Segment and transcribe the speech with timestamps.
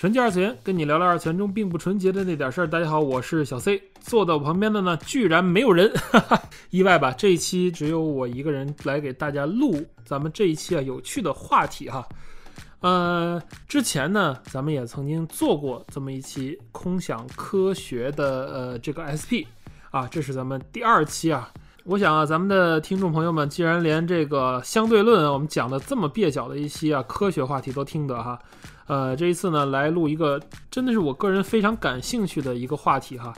[0.00, 2.66] 纯洁二次元，跟你聊聊二次元中并不纯洁的那点事儿。
[2.66, 7.12] 大家好，我是小 C，坐在我旁边的呢，居然没有人，哈哈，意外吧？
[7.12, 12.08] 这一期只有我一个人来给大家录咱们这一期啊有趣的话题哈。
[12.80, 13.38] 呃，
[13.68, 19.44] 之前呢，咱们也曾经做过这么一期空想科学的呃这个 SP
[19.90, 21.52] 啊，这是咱们第二期啊。
[21.84, 28.38] 我想啊，咱们的听众朋友们，既然连这个相对论我们讲的这么蹩脚的一期啊科学话题都听得哈。
[28.90, 33.32] 呃，这一次呢，来录一个真的是我个人非常感兴趣的一个话题哈。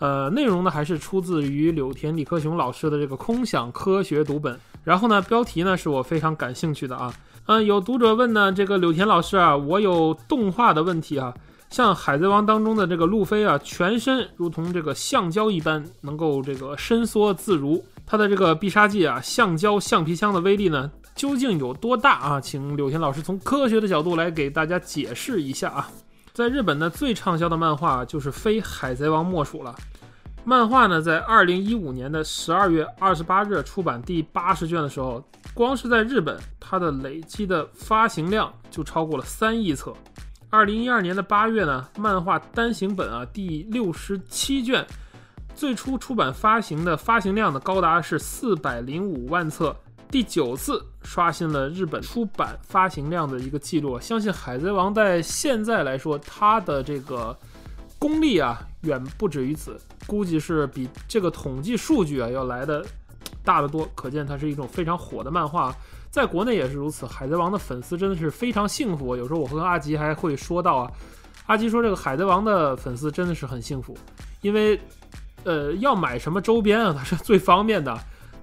[0.00, 4.60] 呃，内容呢还是出自于柳田李克雄老师的这个空想科学读本。
[4.84, 7.10] 然后呢，标题呢是我非常感兴趣的啊。
[7.46, 11.32] 嗯，有读者问呢，这个柳田老师啊，我有动画的问题啊，
[11.70, 20.90] 像《海贼王》当中的这个路飞啊，全身如同这个橡胶一般，能够这个伸缩自如，他的这个必杀技啊，橡胶橡皮枪的威力呢？
[21.18, 22.40] 究竟有多大啊？
[22.40, 25.90] 请柳田老师从科学的角度来给大家解释一下啊。
[26.32, 29.74] 在日本呢，最畅销的漫画就是非《海贼王》莫属了。
[30.44, 35.20] 漫画呢，在二零一五年的十二月二十八日出版第八十卷的时候，
[35.52, 39.92] 光是在日本，它的累积的发行量就超过了三亿册。
[40.50, 44.86] 二零一二年的八月呢，漫画单行本啊第六十七卷，
[45.56, 49.74] 最初出版发行的发行量呢高达是四百零五万册。
[50.10, 57.36] 第九次刷新了日本出版发行量的一个记录，相信《海贼王》在现在来说，它的这个
[57.98, 62.82] 功力啊，远不止于此，估计是比这个统计数据啊要来的
[63.44, 63.86] 大得多。
[63.94, 65.74] 可见它是一种非常火的漫画，
[66.10, 67.04] 在国内也是如此。
[67.08, 69.14] 《海贼王》的粉丝真的是非常幸福。
[69.14, 70.90] 有时候我和阿吉还会说到啊，
[71.46, 73.94] 阿吉说这个《海贼王》的粉丝真的是很幸福，
[74.40, 74.80] 因为
[75.44, 77.94] 呃，要买什么周边啊，它是最方便的。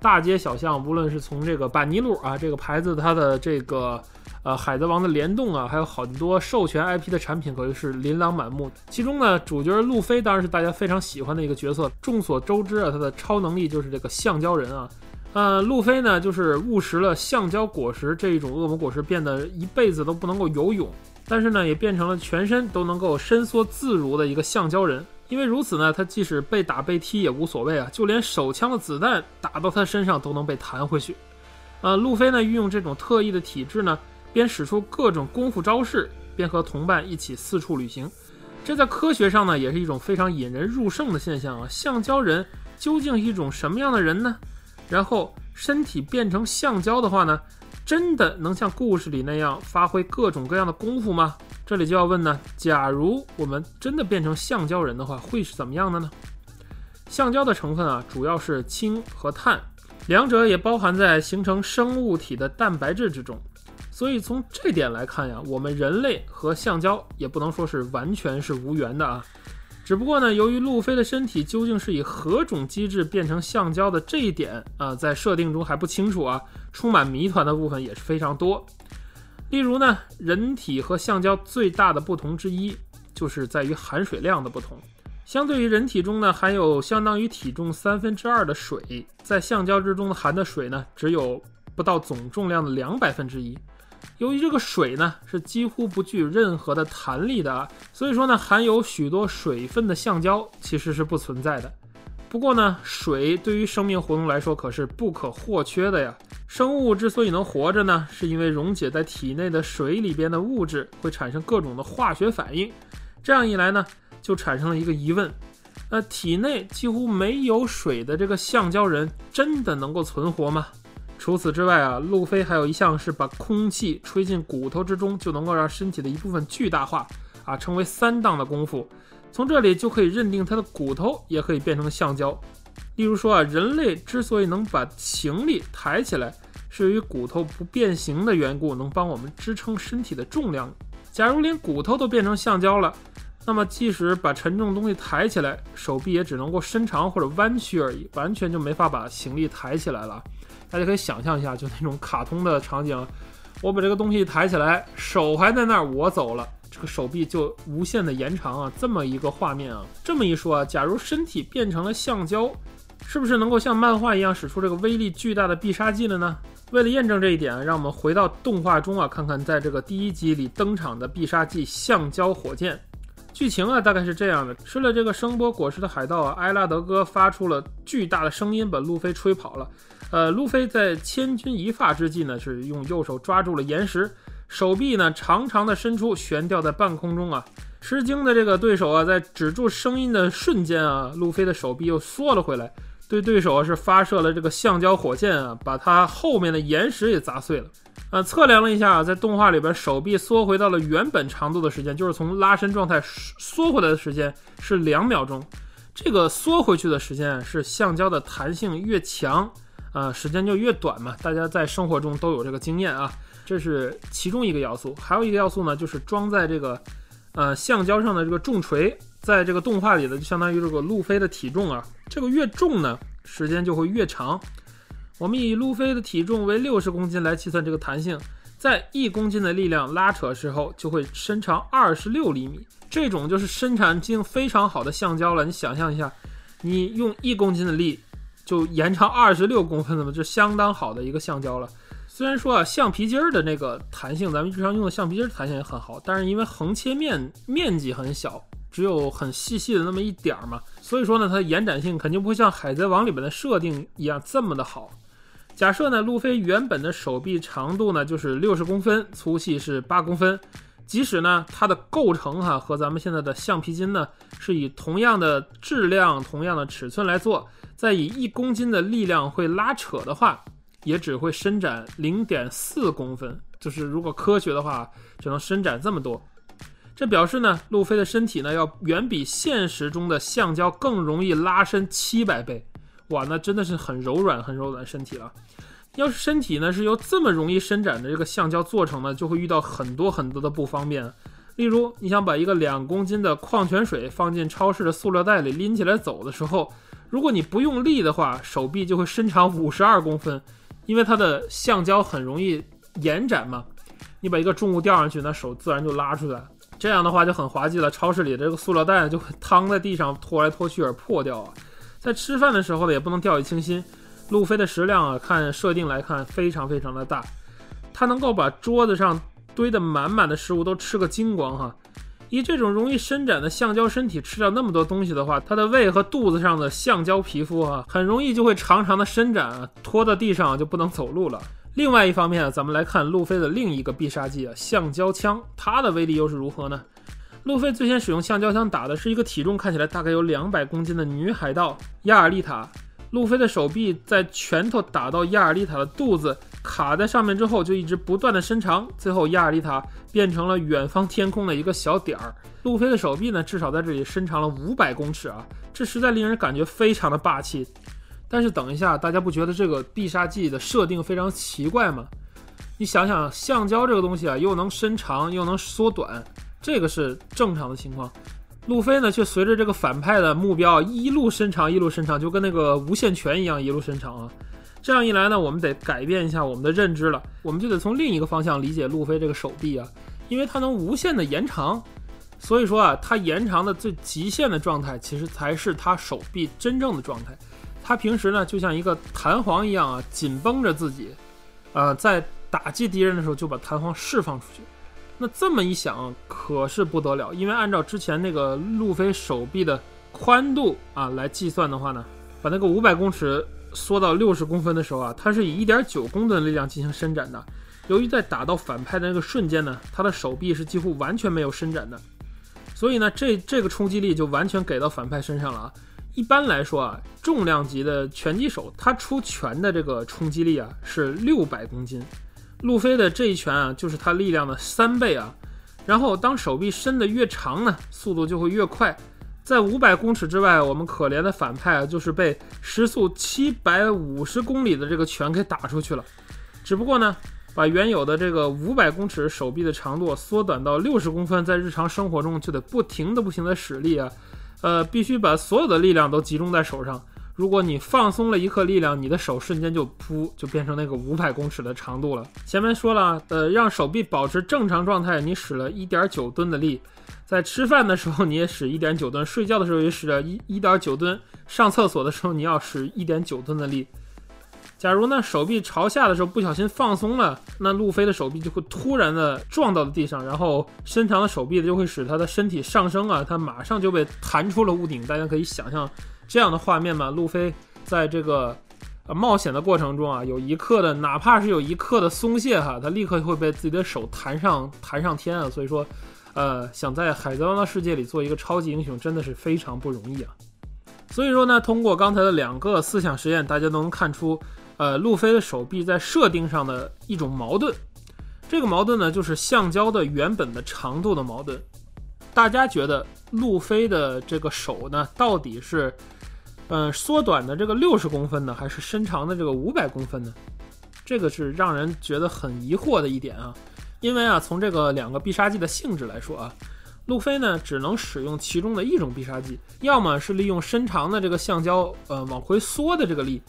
[0.05, 3.99] 大街小巷，无论是从这个板尼路啊这个牌子，它的这个
[4.43, 8.69] 呃海贼王的联动啊，还有很多授权 IP 的产品，可谓是琳琅满目。
[8.87, 11.91] 其中呢，主角路飞当然是大家非常喜欢的一个角色。
[12.03, 14.87] 众所周知啊，他的超能力就是这个橡胶人啊。
[15.33, 20.87] 呃，路飞呢，就是误食了橡胶果实这一种恶魔果实，变得一辈子都不能够游泳，
[21.27, 25.03] 但是呢，也变成了全身都能够伸缩自如的一个橡胶人。
[25.27, 31.15] 因为如此呢，他即使被打被踢也无所谓啊，就连手枪的子弹打到他身上都能被弹回去。
[31.81, 33.97] 呃，路飞呢运用这种特异的体质呢，
[34.31, 38.09] 边使出各种功夫招式，边和同伴一起四处旅行。
[38.63, 41.67] 这在科学上呢也是一种非常引人入胜的现象啊。
[41.69, 42.45] 橡胶人
[42.77, 44.37] 究竟一种什么样的人呢？
[44.89, 47.39] 然后身体变成橡胶的话呢，
[47.85, 51.35] 真的能像故事里那样发挥各种各样的功夫吗？
[51.65, 56.09] 这里就要问呢，假如我们真的变成橡胶人的话，会是怎么样的呢？
[57.09, 59.59] 橡胶的成分啊，主要是氢和碳，
[60.07, 63.35] 两者也包含在形成生物体的蛋白质之中。
[63.89, 69.25] 所以从这点来看呀，我们人类和橡胶也不能说是完全是无缘的啊。
[69.83, 76.39] 只不过呢，由于路飞的身体究竟是以何种机制变成橡胶的这一点啊，在设定中还不清楚啊，
[76.71, 78.63] 充满谜团的部分也是非常多。
[79.55, 82.75] 例如呢，人体和橡胶最大的不同之一，
[83.13, 84.77] 就是在于含水量的不同。
[85.23, 91.41] 相对于人体中呢，含有相当于体重三分之二的水，在橡胶之中含的水呢，只有
[91.73, 93.57] 不到总重量的两百分之一。
[94.17, 101.73] 由于这个水呢，是几乎不具任何的弹力的，所以说呢，含有许多水分的橡胶其实是不存在的。
[102.35, 106.13] 不过呢，水对于生命活动来说可是不可或缺的呀。
[106.49, 112.69] 生物之所以能活着呢，是因为溶解在体内的水里边的物质会产生各种的化学反应。
[113.23, 113.85] 这样一来呢，
[114.21, 115.33] 就产生了一个疑问：
[115.89, 120.67] 那体内几乎没有水的这个橡胶人，真的能够存活吗？
[121.17, 127.07] 除此之外啊，路飞还有一项是把空气吹进骨头之中，就能够让身体的一部分巨大化
[127.45, 128.85] 啊，成为三档的功夫。
[129.35, 132.39] 从这里就可以认定它的骨头也可以变成橡胶。
[132.95, 136.33] 例如说啊，人类之所以能把行李抬起来，
[136.69, 140.73] 是由于骨头不变形的缘故，能帮我们支撑身体的重量。
[141.11, 142.93] 假如连骨头都变成橡胶了，
[143.45, 150.23] 那么即使把沉重东西抬起来，手臂也只能够伸长或者弯曲而已，完全就没法把行李抬起来了。
[150.69, 153.05] 大家可以想象一下，就那种卡通的场景，
[153.61, 159.85] 我把这个东西抬起来，手还在那儿，我走了，这个手臂就无限的延长啊，这么一个画面啊。
[160.03, 162.51] 这么一说啊，假如身体变成了橡胶，
[163.07, 166.37] 是不是能够像漫画一样使出这个威力巨大的必杀技了呢？
[166.71, 172.77] 为了验证这一点，让我们回到动画中啊，看看在这个第一集里登场的必杀技橡胶火箭。
[173.31, 179.69] 剧情啊，大概是这样的：吃了这个声波果实的海盗啊，埃拉德哥发出了巨大的声音，把路飞吹跑了。
[180.11, 184.09] 呃，路飞在千钧一发之际呢，是用右手抓住了岩石，
[184.47, 187.43] 手臂呢长长的伸出，悬吊在半空中啊。
[187.81, 192.73] 吃惊的这个对手啊，在止住声音的瞬间啊，路飞的手臂又缩了回来。
[193.07, 197.67] 对对手是发射了这个橡胶火箭啊，把他后面的岩石也砸碎了。
[198.09, 202.99] 呃，测量了一下，在动画里边，手臂缩回到了原本长度的时间，就是从拉伸状态
[203.37, 205.43] 缩回来的时间是两秒钟。
[205.93, 209.47] 这个缩回去的时间是橡胶的弹性越强，
[209.93, 211.15] 呃，时间就越短嘛。
[211.21, 213.11] 大家在生活中都有这个经验啊，
[213.45, 214.95] 这是其中一个要素。
[214.99, 216.81] 还有一个要素呢，就是装在这个
[217.33, 218.97] 呃橡胶上的这个重锤。
[219.21, 224.39] 在这个动画里的，就相当于这个路飞的体重啊，这个越重呢，时间就会越长。
[225.17, 228.19] 我们以路飞的体重为六十公斤来计算这个弹性，
[228.59, 232.59] 在一公斤的力量拉扯时候，就会伸长二十六厘米。
[232.87, 235.43] 这种就是生产性非常好的橡胶了。
[235.43, 236.13] 你想象一下，
[236.61, 237.99] 你用一公斤的力
[238.45, 241.67] 就延长二十六公分，那么就相当好的一个橡胶了。
[242.17, 248.41] 虽然说啊，橡皮筋儿的那个弹性，咱们日常用的橡皮筋弹性也很好，但是因为横切面面积很小。
[248.71, 254.89] 只有很细细的那么一点儿嘛，所以说呢，它的延展性肯定不会像海贼王里边的设定一样这么的好。
[255.55, 260.39] 假设呢，路飞原本的手臂长度呢就是六十公分，粗细是八公分，
[260.85, 264.07] 即使呢它的构成哈和咱们现在的橡皮筋呢
[264.39, 267.45] 是以同样的质量、同样的尺寸来做，
[267.75, 270.41] 再以一公斤的力量会拉扯的话，
[270.85, 276.25] 也只会伸展零点四公分，就是如果科学的话，只能伸展这么多。
[276.95, 282.65] 这表示呢，路飞的身体呢要远比现实中的橡胶更容易拉伸七百倍，
[283.09, 285.29] 哇，那真的是很柔软、很柔软身体了。
[285.95, 291.11] 要是身体呢是由这么容易伸展的这个橡胶做成呢，就会遇到很多很多的不方便。
[291.57, 296.71] 例如，你想把一个两公斤的矿泉水放进超市的塑料袋里拎起来走的时候，
[297.09, 300.41] 如果你不用力的话，手臂就会伸长五十二公分，
[300.85, 302.63] 因为它的橡胶很容易
[303.01, 303.63] 延展嘛。
[304.19, 306.43] 你把一个重物吊上去，那手自然就拉出来。
[306.77, 311.53] 这样的话就很滑稽了，超市里这个塑料袋就会躺在地上拖来拖去而破掉啊。
[311.99, 313.83] 在吃饭的时候呢，也不能掉以轻心。
[314.29, 317.23] 路飞的食量啊，看设定来看非常非常的大，
[317.93, 319.19] 他能够把桌子上
[319.53, 321.75] 堆得满满的食物都吃个精光哈。
[322.29, 331.41] 以这种容易伸展的橡胶身体吃掉那么多东西的话，它的胃和肚子上的橡胶皮肤啊，很容易就会长长的伸展，拖到地上就不能走路了。
[331.75, 336.81] 另外一方面啊，咱们来看路飞的另一个必杀技啊，橡胶枪，它的威力又是如何呢？
[337.43, 342.67] 路飞最先使用橡胶枪打的是一个体重看起来大概有两百公斤的女海盗亚尔丽塔。
[343.15, 349.81] 路飞的手臂在拳头打到亚尔丽塔的肚子，卡在上面之后，就一直不断的伸长，最后亚尔丽塔
[350.11, 352.35] 变成了远方天空的一个小点儿。
[352.63, 357.65] 路飞的手臂呢，至少在这里伸长了五百公尺啊，这实在令人感觉非常的霸气。
[358.27, 362.03] 但是等一下，大家不觉得这个必杀技的设定非常奇怪吗？
[362.77, 366.21] 你想想，橡胶这个东西啊，又能伸长又能缩短，
[366.61, 368.11] 这个是正常的情况。
[368.65, 374.31] 路飞呢，却随着这个反派的目标一路伸长，一路伸长，就跟那个无限拳一样一路伸长啊。
[374.81, 379.87] 这样一来呢，我们得改变一下我们的认知了，我们就得从另一个方向理解路飞这个手臂啊，
[380.29, 381.81] 因为它能无限的延长，
[382.39, 387.37] 所以说啊，它延长的最极限的状态，其实才是它手臂真正的状态。
[387.83, 391.09] 他平时呢，就像一个弹簧一样啊，紧绷着自己，
[391.73, 394.63] 呃，在打击敌人的时候就把弹簧释放出去。
[395.17, 399.81] 那这么一想，可是不得了，因为按照之前那个路飞手臂的
[400.11, 402.03] 宽度啊来计算的话呢，
[402.41, 407.43] 把那个五百公尺缩到六十公分的时候啊，它是以一点九公吨的力量进行伸展的。
[407.87, 411.99] 由于在打到反派的那个瞬间呢，他的手臂是几乎完全没有伸展的，
[412.73, 415.73] 所以呢，这这个冲击力就完全给到反派身上了啊。
[416.15, 422.01] 一般来说啊，重量级的拳击手，他出拳的这个冲击力啊是六百公斤，
[422.65, 425.33] 路飞的这一拳啊就是他力量的三倍啊。
[425.85, 428.97] 然后当手臂伸得越长呢，速度就会越快。
[429.43, 436.03] 在五百公尺之外，我们可怜的反派啊就是被时速七百五十公里的这个拳给打出去了。
[436.63, 437.15] 只不过呢，
[437.53, 444.11] 把原有的这个五百公尺手臂的长度缩短到六十公分，在日常生活中就得不停的、不停的使力啊。
[444.61, 446.99] 呃，必须把所有的力量都集中在手上，
[447.35, 452.25] 如果你放松了一刻力量，你的手瞬间就噗，就变成那个五百公尺的长度了。
[452.45, 456.79] 前面说了，呃，让手臂保持正常状态，你使了一点九吨的力。
[457.25, 463.85] 在吃饭的时候你也使一点九吨，睡觉的时候也使了一一点九吨，上厕所的时候你要使一点九吨的力。
[464.77, 475.05] 假如呢手臂朝下的时候不小心放松了，那路飞的手臂就会突然的撞到了地上，然后伸长的手臂就会使他的身体上升啊，他马上就被弹出了屋顶。
[475.05, 475.89] 大家可以想象
[476.27, 477.09] 这样的画面嘛？
[477.09, 477.53] 路飞
[477.83, 478.57] 在这个
[479.07, 485.85] 呃冒险的过程中啊，有一刻的哪怕是有一刻的松懈哈，他立刻会被自己的手弹上弹上天啊，所以说。
[486.37, 490.35] 呃，想在海贼王的世界里做一个超级英雄，真的是非常不容易啊。
[491.09, 494.37] 所以说呢，通过刚才的两个思想实验，大家都能看出，
[494.75, 497.73] 呃，路飞的手臂在设定上的一种矛盾。
[498.49, 501.57] 这个矛盾呢，就是橡胶的原本的长度的矛盾。
[502.33, 505.95] 大家觉得路飞的这个手呢，到底是，
[506.67, 510.33] 嗯，缩短的这个六十公分呢，还是伸长的这个五百公分呢？
[511.05, 513.53] 这个是让人觉得很疑惑的一点啊。
[514.01, 516.53] 因为啊，从这个两个必杀技的性质来说啊，
[517.05, 523.41] 路飞呢只能使用其中的一种必杀技，要么是利用伸长的这个橡胶呃往回缩的这个力，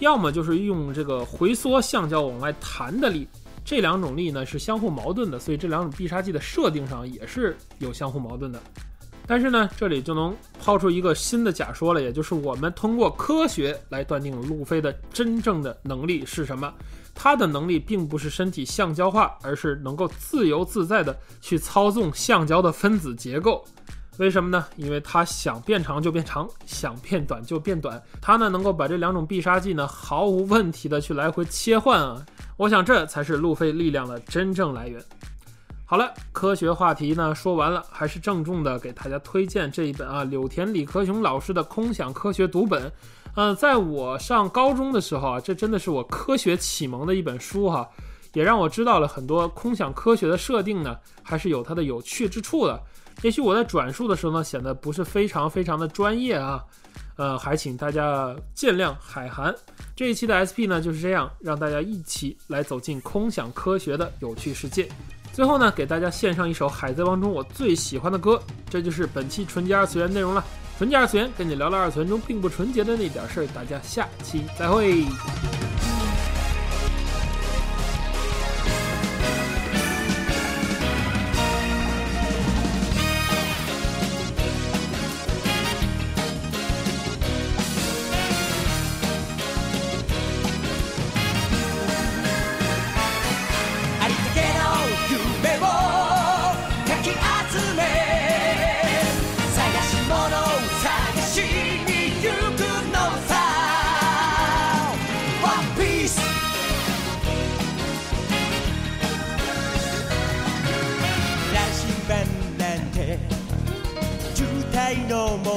[0.00, 3.28] 要么就是用这个回缩橡胶往外弹的力。
[3.64, 8.60] 这两种力呢是相互矛盾的，所以这两种必杀技的设定上也是有相互矛盾的。
[9.26, 16.72] 但是呢，这里就能抛出一个新的假说了，也就是我们通过科学来断定路飞的真正的能力是什么。
[17.14, 23.64] 他的能力并不是身体橡胶化，而是能够自由自在的去操纵橡胶的分子结构。
[24.18, 24.66] 为什么呢？
[24.76, 28.00] 因为他想变长就变长，想变短就变短。
[28.20, 32.24] 他呢能够把这两种必杀技呢毫无问题的去来回切换啊！
[32.56, 35.02] 我想这才是路飞力量的真正来源。
[35.86, 42.82] 好了，科学话题呢说完了，还是郑重的给大家推荐这一本啊柳田李克雄老师的《空想科学读本》。
[43.34, 47.86] 呃，在我上高中的时候啊，这真的是我科学启蒙的一本书哈，
[48.32, 52.80] 也让我知道了很多空想科学的设定呢，还是有它的有趣之处的。
[53.22, 56.64] 也许我在转述的时候呢，显得不是非常非常的专业啊，
[57.16, 58.94] 呃，还请大家见谅。
[58.98, 59.54] 海涵
[59.94, 64.88] 这一期的 SP 呢就是这样，让大家一起来走进空想科学的有趣世界。
[65.34, 70.44] 最后呢，给大家献上一首《海贼王》中我最喜欢的歌，这就是本期纯洁二次元内容了。
[70.78, 73.46] 纯洁二次元，跟你聊聊二次元中并不纯洁的那点事儿。
[73.48, 75.04] 大家下期再会。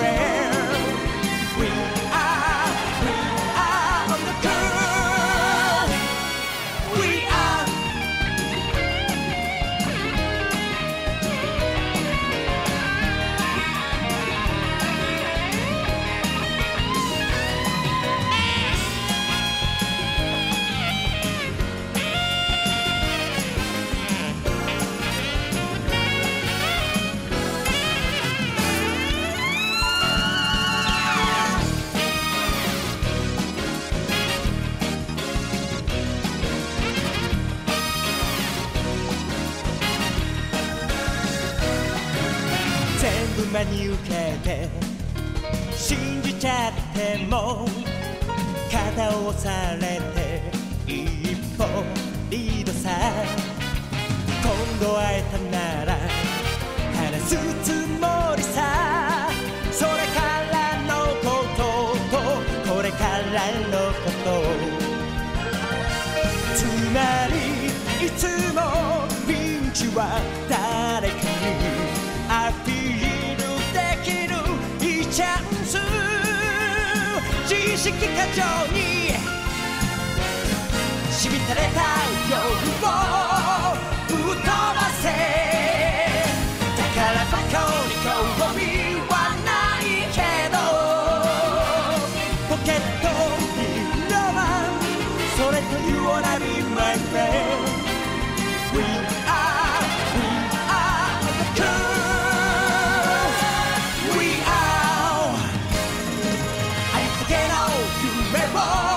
[0.00, 0.39] 真
[47.00, 47.64] ても
[48.70, 50.52] 肩を押されて
[50.86, 51.64] 一歩
[52.28, 52.90] リードさ
[54.42, 55.98] 今度会えたなら
[56.94, 58.19] 話すつもり
[77.72, 79.10] 意識過剰に。
[81.12, 81.82] しみたれた
[82.28, 82.40] 欲
[82.82, 83.09] 望
[108.30, 108.89] memória.